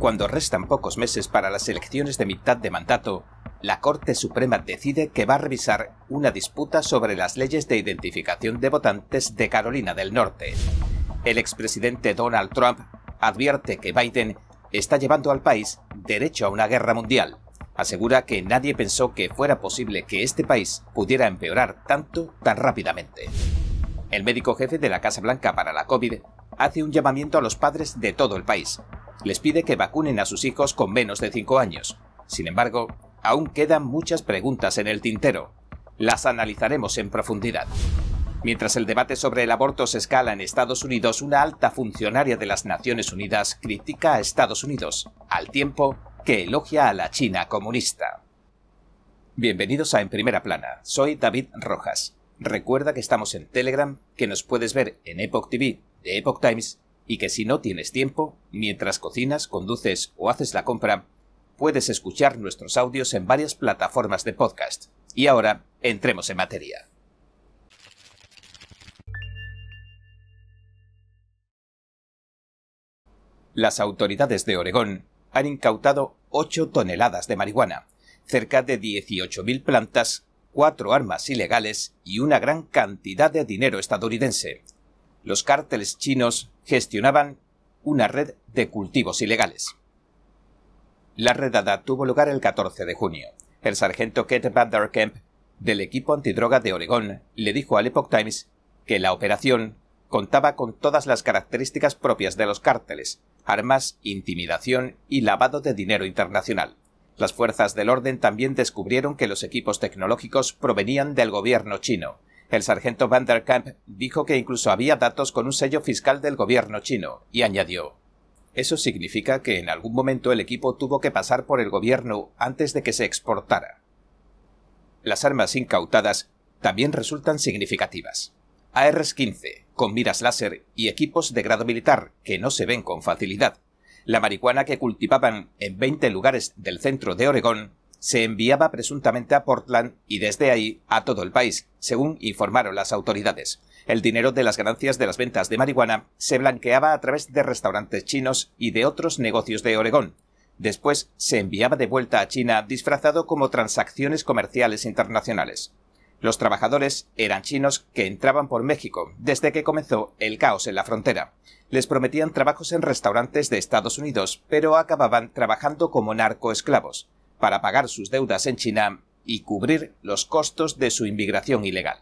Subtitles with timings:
[0.00, 3.22] Cuando restan pocos meses para las elecciones de mitad de mandato,
[3.60, 8.60] la Corte Suprema decide que va a revisar una disputa sobre las leyes de identificación
[8.60, 10.54] de votantes de Carolina del Norte.
[11.26, 12.80] El expresidente Donald Trump
[13.20, 14.38] advierte que Biden
[14.72, 17.36] está llevando al país derecho a una guerra mundial.
[17.76, 23.28] Asegura que nadie pensó que fuera posible que este país pudiera empeorar tanto tan rápidamente.
[24.10, 26.20] El médico jefe de la Casa Blanca para la COVID
[26.60, 28.82] hace un llamamiento a los padres de todo el país.
[29.24, 31.96] Les pide que vacunen a sus hijos con menos de 5 años.
[32.26, 32.88] Sin embargo,
[33.22, 35.54] aún quedan muchas preguntas en el tintero.
[35.96, 37.66] Las analizaremos en profundidad.
[38.44, 42.46] Mientras el debate sobre el aborto se escala en Estados Unidos, una alta funcionaria de
[42.46, 45.96] las Naciones Unidas critica a Estados Unidos, al tiempo
[46.26, 48.22] que elogia a la China comunista.
[49.34, 52.16] Bienvenidos a En Primera Plana, soy David Rojas.
[52.38, 56.78] Recuerda que estamos en Telegram, que nos puedes ver en Epoch TV de Epoch Times
[57.06, 61.06] y que si no tienes tiempo, mientras cocinas, conduces o haces la compra,
[61.56, 64.86] puedes escuchar nuestros audios en varias plataformas de podcast.
[65.14, 66.86] Y ahora, entremos en materia.
[73.54, 77.88] Las autoridades de Oregón han incautado 8 toneladas de marihuana,
[78.24, 84.62] cerca de 18.000 plantas cuatro armas ilegales y una gran cantidad de dinero estadounidense.
[85.22, 87.38] Los cárteles chinos gestionaban
[87.82, 89.76] una red de cultivos ilegales.
[91.16, 93.28] La redada tuvo lugar el 14 de junio.
[93.62, 95.16] El sargento Kate Vanderkemp
[95.58, 98.48] del equipo antidroga de Oregón le dijo al Epoch Times
[98.86, 99.76] que la operación
[100.08, 106.04] contaba con todas las características propias de los cárteles, armas, intimidación y lavado de dinero
[106.04, 106.76] internacional.
[107.16, 112.18] Las fuerzas del orden también descubrieron que los equipos tecnológicos provenían del gobierno chino.
[112.50, 116.34] El sargento Van der Kamp dijo que incluso había datos con un sello fiscal del
[116.34, 117.94] gobierno chino, y añadió
[118.54, 122.72] Eso significa que en algún momento el equipo tuvo que pasar por el gobierno antes
[122.72, 123.82] de que se exportara.
[125.04, 126.28] Las armas incautadas
[126.60, 128.34] también resultan significativas.
[128.72, 133.58] ARs-15, con miras láser y equipos de grado militar que no se ven con facilidad,
[134.04, 139.44] la marihuana que cultivaban en 20 lugares del centro de Oregón se enviaba presuntamente a
[139.44, 143.60] Portland y desde ahí a todo el país, según informaron las autoridades.
[143.86, 147.42] El dinero de las ganancias de las ventas de marihuana se blanqueaba a través de
[147.42, 150.14] restaurantes chinos y de otros negocios de Oregón.
[150.58, 155.72] Después se enviaba de vuelta a China disfrazado como transacciones comerciales internacionales.
[156.20, 160.84] Los trabajadores eran chinos que entraban por México desde que comenzó el caos en la
[160.84, 161.32] frontera.
[161.70, 167.08] Les prometían trabajos en restaurantes de Estados Unidos, pero acababan trabajando como narcoesclavos,
[167.40, 171.98] para pagar sus deudas en China y cubrir los costos de su inmigración ilegal.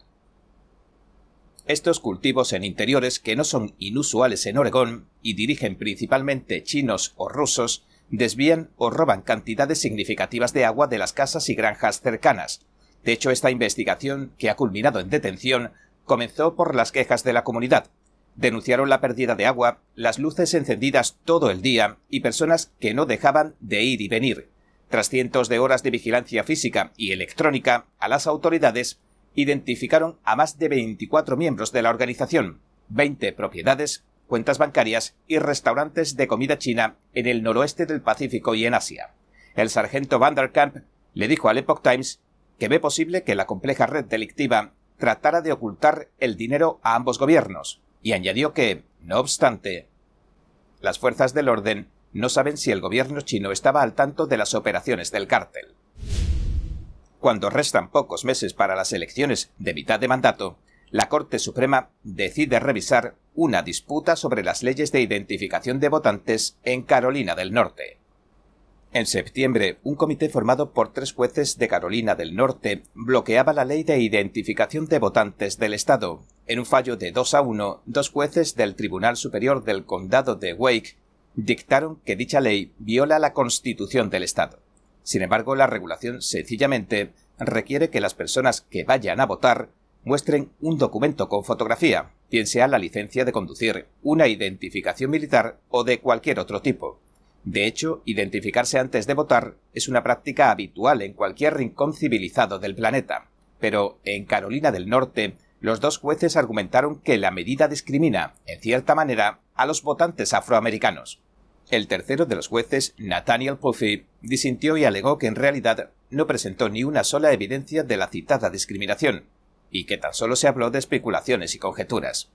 [1.65, 7.29] Estos cultivos en interiores que no son inusuales en Oregón y dirigen principalmente chinos o
[7.29, 12.65] rusos, desvían o roban cantidades significativas de agua de las casas y granjas cercanas,
[13.03, 15.71] de hecho, esta investigación, que ha culminado en detención,
[16.05, 17.87] comenzó por las quejas de la comunidad.
[18.35, 23.05] Denunciaron la pérdida de agua, las luces encendidas todo el día y personas que no
[23.05, 24.49] dejaban de ir y venir.
[24.89, 28.99] Tras cientos de horas de vigilancia física y electrónica, a las autoridades
[29.35, 36.15] identificaron a más de 24 miembros de la organización, 20 propiedades, cuentas bancarias y restaurantes
[36.15, 39.13] de comida china en el noroeste del Pacífico y en Asia.
[39.55, 40.77] El sargento Vanderkamp
[41.13, 42.19] le dijo al Epoch Times
[42.57, 47.19] que ve posible que la compleja red delictiva tratara de ocultar el dinero a ambos
[47.19, 49.87] gobiernos, y añadió que, no obstante,
[50.81, 54.53] las fuerzas del orden no saben si el gobierno chino estaba al tanto de las
[54.53, 55.75] operaciones del cártel.
[57.19, 60.57] Cuando restan pocos meses para las elecciones de mitad de mandato,
[60.89, 66.81] la Corte Suprema decide revisar una disputa sobre las leyes de identificación de votantes en
[66.81, 67.99] Carolina del Norte.
[68.91, 73.83] En septiembre, un comité formado por tres jueces de Carolina del Norte bloqueaba la ley
[73.83, 76.23] de identificación de votantes del Estado.
[76.47, 80.53] En un fallo de 2 a 1, dos jueces del Tribunal Superior del Condado de
[80.53, 80.97] Wake
[81.45, 84.59] dictaron que dicha ley viola la Constitución del Estado.
[85.03, 89.69] Sin embargo, la regulación sencillamente requiere que las personas que vayan a votar
[90.03, 95.83] muestren un documento con fotografía, bien sea la licencia de conducir, una identificación militar o
[95.83, 96.99] de cualquier otro tipo.
[97.43, 102.75] De hecho, identificarse antes de votar es una práctica habitual en cualquier rincón civilizado del
[102.75, 103.29] planeta.
[103.59, 108.95] Pero en Carolina del Norte, los dos jueces argumentaron que la medida discrimina, en cierta
[108.95, 111.21] manera, a los votantes afroamericanos.
[111.69, 116.67] El tercero de los jueces, Nathaniel Puffy, disintió y alegó que en realidad no presentó
[116.67, 119.25] ni una sola evidencia de la citada discriminación,
[119.69, 122.31] y que tan solo se habló de especulaciones y conjeturas.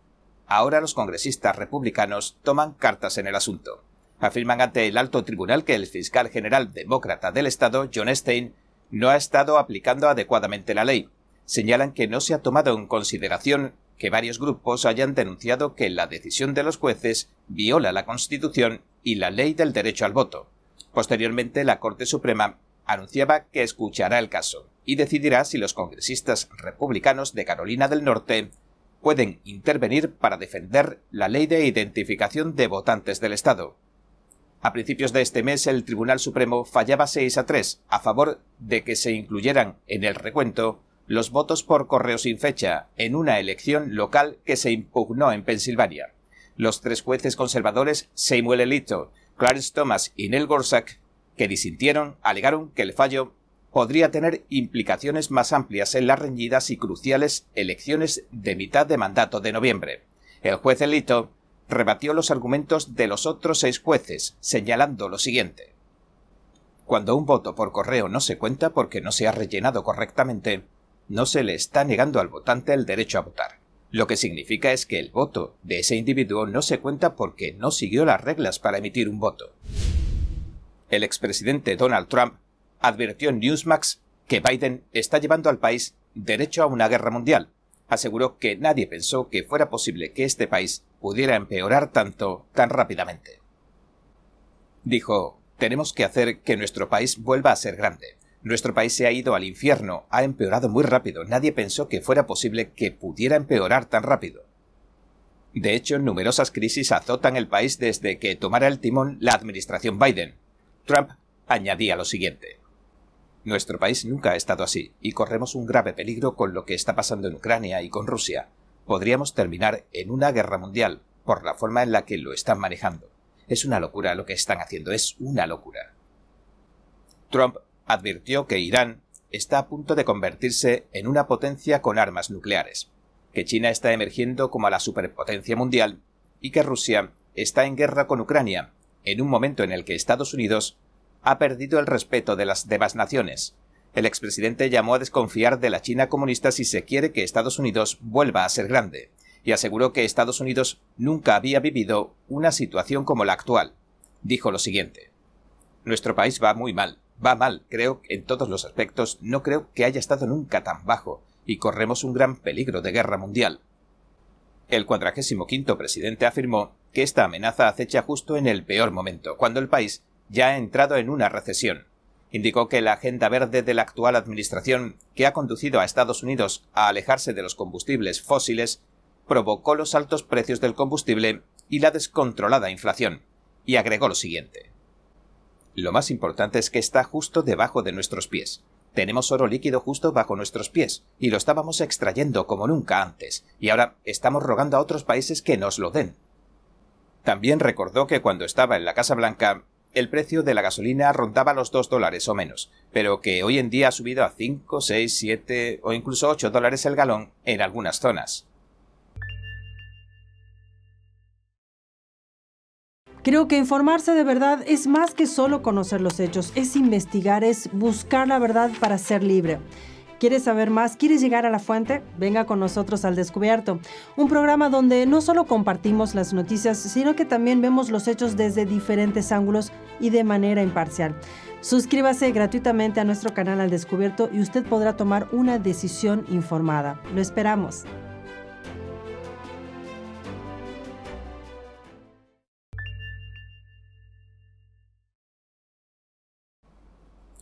[0.46, 3.82] Ahora los congresistas republicanos toman cartas en el asunto.
[4.20, 8.54] Afirman ante el alto tribunal que el fiscal general demócrata del Estado, John Stein,
[8.92, 11.08] no ha estado aplicando adecuadamente la ley.
[11.44, 16.06] Señalan que no se ha tomado en consideración que varios grupos hayan denunciado que la
[16.06, 20.48] decisión de los jueces viola la Constitución y la ley del derecho al voto.
[20.92, 27.34] Posteriormente, la Corte Suprema anunciaba que escuchará el caso y decidirá si los congresistas republicanos
[27.34, 28.50] de Carolina del Norte
[29.00, 33.76] pueden intervenir para defender la ley de identificación de votantes del Estado.
[34.62, 38.82] A principios de este mes, el Tribunal Supremo fallaba 6 a 3 a favor de
[38.82, 43.94] que se incluyeran en el recuento los votos por correo sin fecha en una elección
[43.94, 46.14] local que se impugnó en Pensilvania.
[46.56, 50.98] Los tres jueces conservadores, Samuel Elito, Clarence Thomas y Neil Gorsuch,
[51.36, 53.32] que disintieron, alegaron que el fallo
[53.72, 59.40] podría tener implicaciones más amplias en las reñidas y cruciales elecciones de mitad de mandato
[59.40, 60.04] de noviembre.
[60.42, 61.30] El juez Elito
[61.68, 65.72] rebatió los argumentos de los otros seis jueces, señalando lo siguiente.
[66.86, 70.62] Cuando un voto por correo no se cuenta porque no se ha rellenado correctamente,
[71.08, 73.63] no se le está negando al votante el derecho a votar.
[73.94, 77.70] Lo que significa es que el voto de ese individuo no se cuenta porque no
[77.70, 79.52] siguió las reglas para emitir un voto.
[80.91, 82.35] El expresidente Donald Trump
[82.81, 87.50] advirtió en Newsmax que Biden está llevando al país derecho a una guerra mundial.
[87.87, 93.38] Aseguró que nadie pensó que fuera posible que este país pudiera empeorar tanto tan rápidamente.
[94.82, 98.17] Dijo, tenemos que hacer que nuestro país vuelva a ser grande.
[98.44, 101.25] Nuestro país se ha ido al infierno, ha empeorado muy rápido.
[101.25, 104.44] Nadie pensó que fuera posible que pudiera empeorar tan rápido.
[105.55, 110.35] De hecho, numerosas crisis azotan el país desde que tomara el timón la administración Biden.
[110.85, 111.12] Trump
[111.46, 112.58] añadía lo siguiente.
[113.44, 116.94] Nuestro país nunca ha estado así, y corremos un grave peligro con lo que está
[116.94, 118.49] pasando en Ucrania y con Rusia.
[118.85, 123.08] Podríamos terminar en una guerra mundial, por la forma en la que lo están manejando.
[123.49, 125.94] Es una locura lo que están haciendo, es una locura.
[127.31, 129.00] Trump advirtió que Irán
[129.31, 132.88] está a punto de convertirse en una potencia con armas nucleares,
[133.32, 135.98] que China está emergiendo como la superpotencia mundial
[136.40, 138.70] y que Rusia está en guerra con Ucrania,
[139.04, 140.76] en un momento en el que Estados Unidos
[141.22, 143.54] ha perdido el respeto de las demás naciones.
[143.94, 147.98] El expresidente llamó a desconfiar de la China comunista si se quiere que Estados Unidos
[148.00, 149.10] vuelva a ser grande,
[149.44, 153.72] y aseguró que Estados Unidos nunca había vivido una situación como la actual.
[154.22, 155.10] Dijo lo siguiente.
[155.84, 159.84] Nuestro país va muy mal va mal, creo, en todos los aspectos, no creo que
[159.84, 163.61] haya estado nunca tan bajo, y corremos un gran peligro de guerra mundial.
[164.69, 169.61] El cuadragésimo quinto presidente afirmó que esta amenaza acecha justo en el peor momento, cuando
[169.61, 171.87] el país ya ha entrado en una recesión.
[172.31, 176.64] Indicó que la agenda verde de la actual administración, que ha conducido a Estados Unidos
[176.72, 178.81] a alejarse de los combustibles fósiles,
[179.28, 183.22] provocó los altos precios del combustible y la descontrolada inflación,
[183.64, 184.74] y agregó lo siguiente.
[185.75, 188.62] Lo más importante es que está justo debajo de nuestros pies.
[188.94, 193.71] Tenemos oro líquido justo bajo nuestros pies, y lo estábamos extrayendo como nunca antes, y
[193.71, 196.15] ahora estamos rogando a otros países que nos lo den.
[197.25, 201.55] También recordó que cuando estaba en la Casa Blanca, el precio de la gasolina rondaba
[201.55, 205.17] los dos dólares o menos, pero que hoy en día ha subido a cinco, seis,
[205.17, 208.47] siete o incluso ocho dólares el galón en algunas zonas.
[213.25, 217.71] Creo que informarse de verdad es más que solo conocer los hechos, es investigar, es
[217.73, 219.61] buscar la verdad para ser libre.
[220.21, 220.99] ¿Quieres saber más?
[220.99, 222.02] ¿Quieres llegar a la fuente?
[222.19, 223.81] Venga con nosotros al Descubierto,
[224.19, 228.66] un programa donde no solo compartimos las noticias, sino que también vemos los hechos desde
[228.66, 231.19] diferentes ángulos y de manera imparcial.
[231.62, 237.00] Suscríbase gratuitamente a nuestro canal al Descubierto y usted podrá tomar una decisión informada.
[237.14, 237.87] Lo esperamos.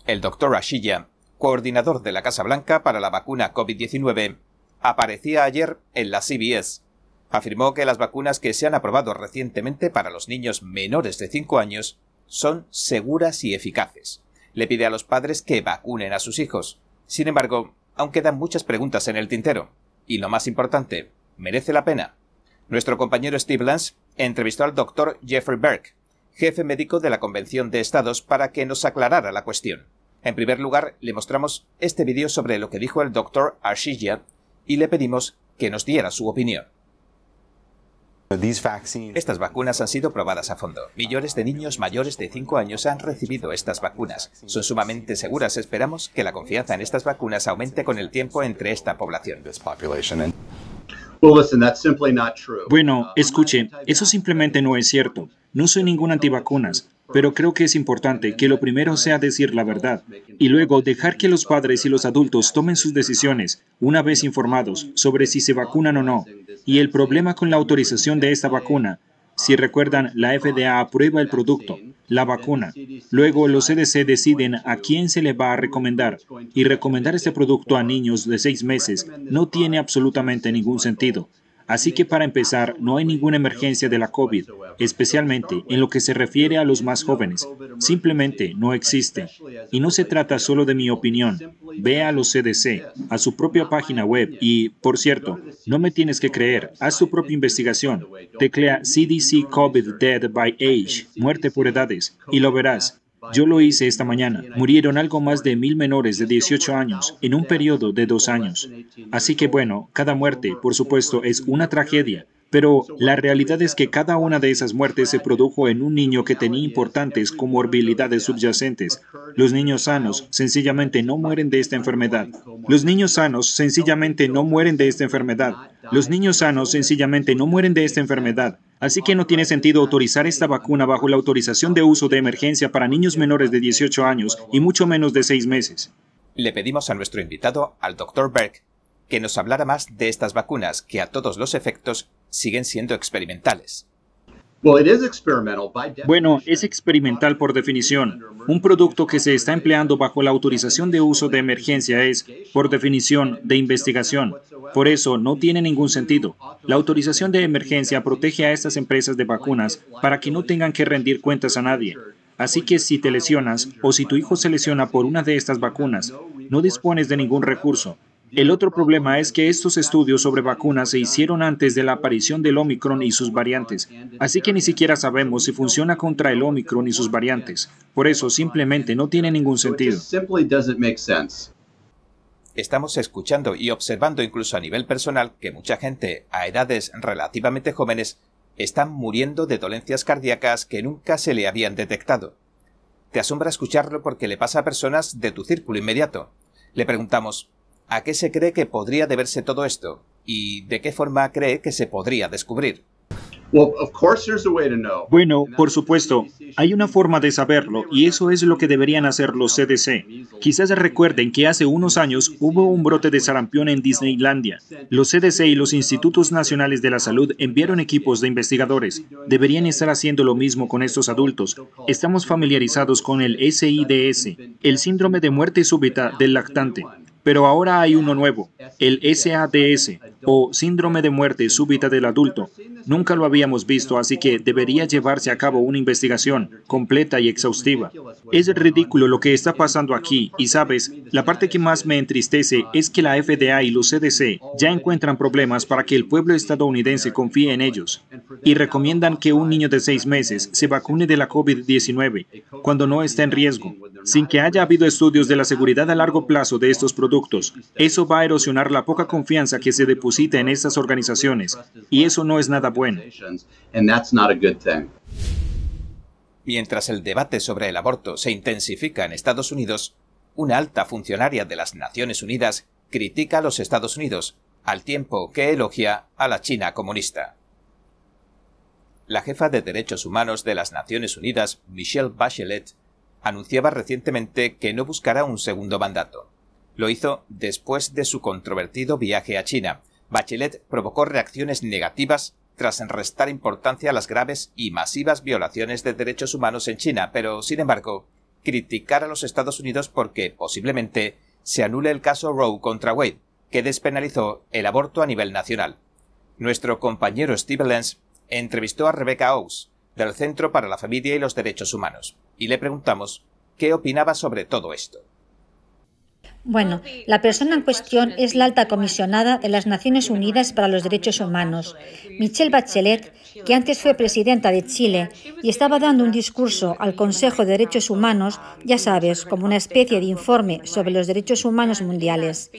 [0.04, 1.06] El doctor Ashilla,
[1.38, 4.36] coordinador de la Casa Blanca para la vacuna COVID-19,
[4.80, 6.82] aparecía ayer en la CBS.
[7.30, 11.60] Afirmó que las vacunas que se han aprobado recientemente para los niños menores de 5
[11.60, 14.22] años son seguras y eficaces.
[14.54, 16.80] Le pide a los padres que vacunen a sus hijos.
[17.06, 19.68] Sin embargo, aún quedan muchas preguntas en el tintero.
[20.08, 22.16] Y lo más importante, ¿merece la pena?
[22.68, 25.94] Nuestro compañero Steve Lance entrevistó al doctor Jeffrey Berg,
[26.34, 29.86] jefe médico de la Convención de Estados, para que nos aclarara la cuestión.
[30.22, 34.22] En primer lugar, le mostramos este vídeo sobre lo que dijo el doctor Arshija
[34.66, 36.66] y le pedimos que nos diera su opinión.
[39.14, 40.80] Estas vacunas han sido probadas a fondo.
[40.96, 44.30] Millones de niños mayores de 5 años han recibido estas vacunas.
[44.46, 45.58] Son sumamente seguras.
[45.58, 49.42] Esperamos que la confianza en estas vacunas aumente con el tiempo entre esta población.
[52.68, 55.28] Bueno, escuche, eso simplemente no es cierto.
[55.52, 59.62] No soy ningún antivacunas, pero creo que es importante que lo primero sea decir la
[59.62, 60.02] verdad
[60.38, 64.88] y luego dejar que los padres y los adultos tomen sus decisiones una vez informados
[64.94, 66.24] sobre si se vacunan o no.
[66.64, 68.98] Y el problema con la autorización de esta vacuna
[69.36, 71.78] si recuerdan, la FDA aprueba el producto,
[72.12, 72.72] la vacuna.
[73.10, 76.18] Luego los CDC deciden a quién se le va a recomendar.
[76.54, 81.28] Y recomendar este producto a niños de seis meses no tiene absolutamente ningún sentido.
[81.66, 84.46] Así que para empezar, no hay ninguna emergencia de la COVID,
[84.78, 87.48] especialmente en lo que se refiere a los más jóvenes.
[87.78, 89.28] Simplemente no existe.
[89.70, 91.38] Y no se trata solo de mi opinión.
[91.78, 96.20] Ve a los CDC, a su propia página web y, por cierto, no me tienes
[96.20, 98.06] que creer, haz tu propia investigación.
[98.38, 103.01] Teclea CDC COVID Dead by Age, muerte por edades, y lo verás.
[103.32, 104.44] Yo lo hice esta mañana.
[104.56, 108.70] Murieron algo más de mil menores de 18 años en un periodo de dos años.
[109.10, 113.88] Así que bueno, cada muerte, por supuesto, es una tragedia, pero la realidad es que
[113.88, 119.00] cada una de esas muertes se produjo en un niño que tenía importantes comorbilidades subyacentes.
[119.36, 122.28] Los niños sanos sencillamente no mueren de esta enfermedad.
[122.68, 125.54] Los niños sanos sencillamente no mueren de esta enfermedad.
[125.90, 128.58] Los niños sanos sencillamente no mueren de esta enfermedad.
[128.82, 132.72] Así que no tiene sentido autorizar esta vacuna bajo la autorización de uso de emergencia
[132.72, 135.92] para niños menores de 18 años y mucho menos de 6 meses.
[136.34, 138.32] Le pedimos a nuestro invitado, al Dr.
[138.32, 138.54] Berg,
[139.08, 143.86] que nos hablara más de estas vacunas que a todos los efectos siguen siendo experimentales.
[146.06, 148.20] Bueno, es experimental por definición.
[148.46, 152.70] Un producto que se está empleando bajo la autorización de uso de emergencia es, por
[152.70, 154.36] definición, de investigación.
[154.72, 156.36] Por eso, no tiene ningún sentido.
[156.62, 160.84] La autorización de emergencia protege a estas empresas de vacunas para que no tengan que
[160.84, 161.96] rendir cuentas a nadie.
[162.38, 165.58] Así que si te lesionas o si tu hijo se lesiona por una de estas
[165.58, 166.14] vacunas,
[166.48, 167.96] no dispones de ningún recurso.
[168.34, 172.40] El otro problema es que estos estudios sobre vacunas se hicieron antes de la aparición
[172.40, 176.88] del Omicron y sus variantes, así que ni siquiera sabemos si funciona contra el Omicron
[176.88, 177.68] y sus variantes.
[177.92, 180.00] Por eso simplemente no tiene ningún sentido.
[182.54, 188.18] Estamos escuchando y observando incluso a nivel personal que mucha gente a edades relativamente jóvenes
[188.56, 192.34] están muriendo de dolencias cardíacas que nunca se le habían detectado.
[193.10, 196.30] Te asombra escucharlo porque le pasa a personas de tu círculo inmediato.
[196.72, 197.50] Le preguntamos,
[197.92, 200.02] ¿A qué se cree que podría deberse todo esto?
[200.24, 202.84] ¿Y de qué forma cree que se podría descubrir?
[205.10, 209.36] Bueno, por supuesto, hay una forma de saberlo y eso es lo que deberían hacer
[209.36, 210.06] los CDC.
[210.40, 214.60] Quizás recuerden que hace unos años hubo un brote de sarampión en Disneylandia.
[214.88, 219.04] Los CDC y los Institutos Nacionales de la Salud enviaron equipos de investigadores.
[219.26, 221.60] Deberían estar haciendo lo mismo con estos adultos.
[221.88, 226.86] Estamos familiarizados con el SIDS, el síndrome de muerte súbita del lactante.
[227.22, 232.50] Pero ahora hay uno nuevo, el SADS, o síndrome de muerte súbita del adulto.
[232.86, 237.92] Nunca lo habíamos visto, así que debería llevarse a cabo una investigación completa y exhaustiva.
[238.32, 242.64] Es ridículo lo que está pasando aquí, y sabes, la parte que más me entristece
[242.72, 247.12] es que la FDA y los CDC ya encuentran problemas para que el pueblo estadounidense
[247.12, 248.02] confíe en ellos,
[248.42, 252.26] y recomiendan que un niño de seis meses se vacune de la COVID-19
[252.62, 256.26] cuando no está en riesgo, sin que haya habido estudios de la seguridad a largo
[256.26, 257.54] plazo de estos productos.
[257.74, 261.58] Eso va a erosionar la poca confianza que se deposita en estas organizaciones,
[261.90, 263.02] y eso no es nada bueno.
[266.44, 269.94] Mientras el debate sobre el aborto se intensifica en Estados Unidos,
[270.34, 275.50] una alta funcionaria de las Naciones Unidas critica a los Estados Unidos, al tiempo que
[275.50, 277.36] elogia a la China comunista.
[279.06, 282.74] La jefa de Derechos Humanos de las Naciones Unidas, Michelle Bachelet,
[283.22, 286.28] anunciaba recientemente que no buscará un segundo mandato.
[286.76, 289.80] Lo hizo después de su controvertido viaje a China.
[290.10, 296.34] Bachelet provocó reacciones negativas tras restar importancia a las graves y masivas violaciones de derechos
[296.34, 298.06] humanos en China, pero, sin embargo,
[298.44, 303.18] criticar a los Estados Unidos porque posiblemente se anule el caso Roe contra Wade,
[303.50, 305.76] que despenalizó el aborto a nivel nacional.
[306.38, 307.98] Nuestro compañero Steve Lenz
[308.28, 312.58] entrevistó a Rebecca Owes, del Centro para la Familia y los Derechos Humanos, y le
[312.58, 313.22] preguntamos
[313.56, 314.98] qué opinaba sobre todo esto.
[316.42, 320.82] Bueno, la persona en cuestión es la alta comisionada de las Naciones Unidas para los
[320.82, 321.76] Derechos Humanos,
[322.18, 323.12] Michelle Bachelet,
[323.46, 327.90] que antes fue presidenta de Chile y estaba dando un discurso al Consejo de Derechos
[327.90, 332.50] Humanos, ya sabes, como una especie de informe sobre los derechos humanos mundiales.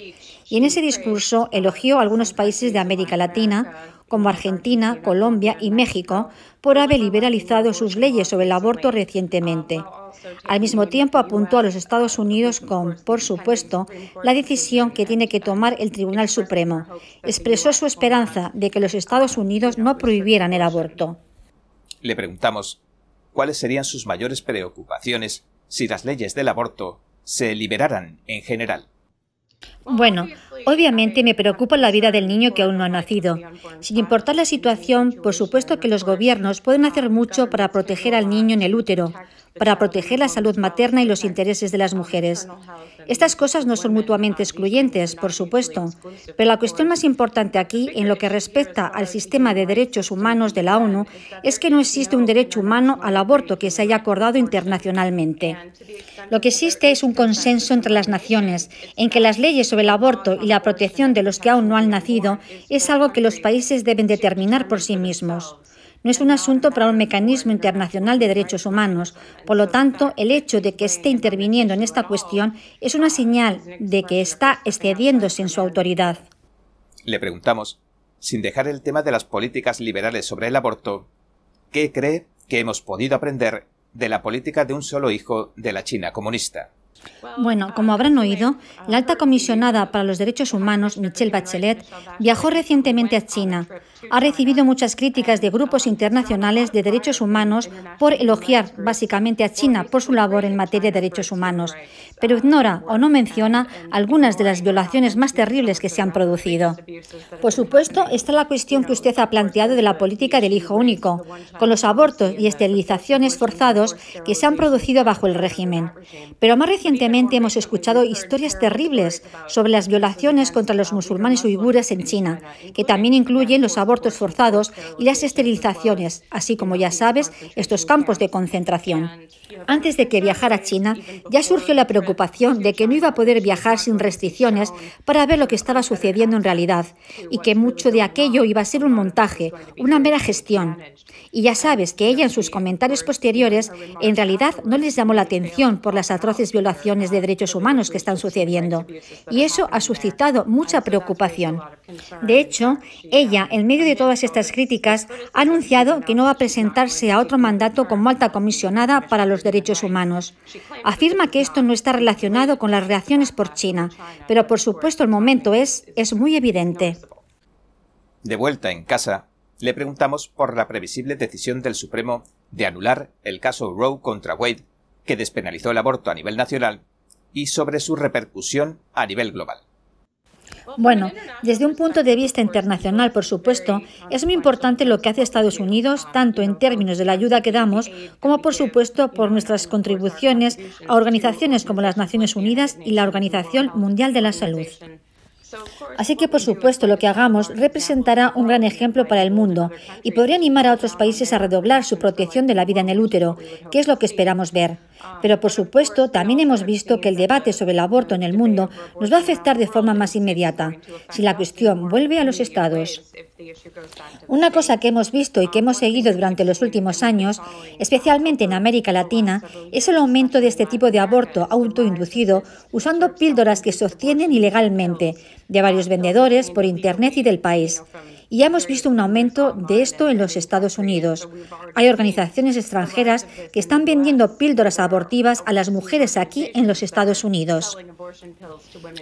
[0.47, 3.75] Y en ese discurso elogió a algunos países de América Latina,
[4.07, 6.29] como Argentina, Colombia y México,
[6.61, 9.83] por haber liberalizado sus leyes sobre el aborto recientemente.
[10.43, 13.87] Al mismo tiempo apuntó a los Estados Unidos con, por supuesto,
[14.23, 16.85] la decisión que tiene que tomar el Tribunal Supremo.
[17.23, 21.17] Expresó su esperanza de que los Estados Unidos no prohibieran el aborto.
[22.01, 22.81] Le preguntamos
[23.33, 28.87] cuáles serían sus mayores preocupaciones si las leyes del aborto se liberaran en general.
[29.85, 30.27] Bueno,
[30.65, 33.37] obviamente me preocupa la vida del niño que aún no ha nacido.
[33.79, 38.29] Sin importar la situación, por supuesto que los gobiernos pueden hacer mucho para proteger al
[38.29, 39.13] niño en el útero,
[39.57, 42.47] para proteger la salud materna y los intereses de las mujeres.
[43.07, 45.91] Estas cosas no son mutuamente excluyentes, por supuesto,
[46.37, 50.53] pero la cuestión más importante aquí, en lo que respecta al sistema de derechos humanos
[50.53, 51.05] de la ONU,
[51.43, 55.57] es que no existe un derecho humano al aborto que se haya acordado internacionalmente.
[56.29, 59.89] Lo que existe es un consenso entre las naciones en que las leyes sobre el
[59.89, 62.37] aborto y la protección de los que aún no han nacido
[62.69, 65.57] es algo que los países deben determinar por sí mismos.
[66.03, 69.15] No es un asunto para un mecanismo internacional de derechos humanos.
[69.47, 73.61] Por lo tanto, el hecho de que esté interviniendo en esta cuestión es una señal
[73.79, 76.19] de que está excediéndose en su autoridad.
[77.03, 77.79] Le preguntamos,
[78.19, 81.07] sin dejar el tema de las políticas liberales sobre el aborto,
[81.71, 85.83] ¿qué cree que hemos podido aprender de la política de un solo hijo de la
[85.83, 86.69] China comunista?
[87.37, 88.55] Bueno, como habrán oído,
[88.87, 91.85] la alta comisionada para los derechos humanos, Michelle Bachelet,
[92.19, 93.67] viajó recientemente a China.
[94.11, 99.85] Ha recibido muchas críticas de grupos internacionales de derechos humanos por elogiar básicamente a China
[99.85, 101.73] por su labor en materia de derechos humanos,
[102.19, 106.77] pero ignora o no menciona algunas de las violaciones más terribles que se han producido.
[107.41, 111.25] Por supuesto, está la cuestión que usted ha planteado de la política del hijo único,
[111.57, 113.95] con los abortos y esterilizaciones forzados
[114.25, 115.91] que se han producido bajo el régimen.
[116.39, 116.92] Pero más recientemente
[117.31, 122.41] hemos escuchado historias terribles sobre las violaciones contra los musulmanes uigures en China,
[122.73, 128.19] que también incluyen los abortos forzados y las esterilizaciones, así como ya sabes, estos campos
[128.19, 129.09] de concentración.
[129.67, 130.97] Antes de que viajara a China,
[131.29, 134.73] ya surgió la preocupación de que no iba a poder viajar sin restricciones
[135.05, 136.85] para ver lo que estaba sucediendo en realidad
[137.29, 140.77] y que mucho de aquello iba a ser un montaje, una mera gestión.
[141.31, 143.71] Y ya sabes que ella en sus comentarios posteriores
[144.01, 146.51] en realidad no les llamó la atención por las atroces
[146.83, 148.85] de derechos humanos que están sucediendo.
[149.29, 151.61] Y eso ha suscitado mucha preocupación.
[152.21, 152.77] De hecho,
[153.09, 157.19] ella, en medio de todas estas críticas, ha anunciado que no va a presentarse a
[157.19, 160.35] otro mandato como alta comisionada para los derechos humanos.
[160.83, 163.89] Afirma que esto no está relacionado con las reacciones por China,
[164.27, 166.97] pero por supuesto el momento es, es muy evidente.
[168.23, 169.27] De vuelta en casa,
[169.59, 174.65] le preguntamos por la previsible decisión del Supremo de anular el caso Roe contra Wade,
[175.05, 176.81] que despenalizó el aborto a nivel nacional,
[177.33, 179.57] y sobre su repercusión a nivel global.
[180.77, 181.11] Bueno,
[181.41, 185.59] desde un punto de vista internacional, por supuesto, es muy importante lo que hace Estados
[185.59, 190.59] Unidos, tanto en términos de la ayuda que damos, como por supuesto por nuestras contribuciones
[190.87, 194.67] a organizaciones como las Naciones Unidas y la Organización Mundial de la Salud.
[195.97, 200.11] Así que, por supuesto, lo que hagamos representará un gran ejemplo para el mundo y
[200.11, 203.37] podría animar a otros países a redoblar su protección de la vida en el útero,
[203.71, 204.77] que es lo que esperamos ver.
[205.21, 208.69] Pero, por supuesto, también hemos visto que el debate sobre el aborto en el mundo
[208.99, 210.75] nos va a afectar de forma más inmediata
[211.09, 213.13] si la cuestión vuelve a los estados.
[214.27, 217.41] Una cosa que hemos visto y que hemos seguido durante los últimos años,
[217.79, 223.61] especialmente en América Latina, es el aumento de este tipo de aborto autoinducido usando píldoras
[223.61, 225.15] que se obtienen ilegalmente
[225.47, 227.83] de varios vendedores por Internet y del país.
[228.33, 231.29] Y ya hemos visto un aumento de esto en los Estados Unidos.
[231.75, 237.23] Hay organizaciones extranjeras que están vendiendo píldoras abortivas a las mujeres aquí en los Estados
[237.23, 237.77] Unidos.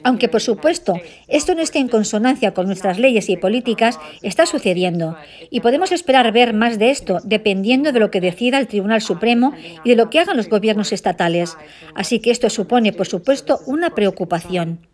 [0.03, 0.95] Aunque, por supuesto,
[1.29, 5.15] esto no esté en consonancia con nuestras leyes y políticas, está sucediendo.
[5.49, 9.53] Y podemos esperar ver más de esto dependiendo de lo que decida el Tribunal Supremo
[9.85, 11.55] y de lo que hagan los gobiernos estatales.
[11.95, 14.90] Así que esto supone, por supuesto, una preocupación.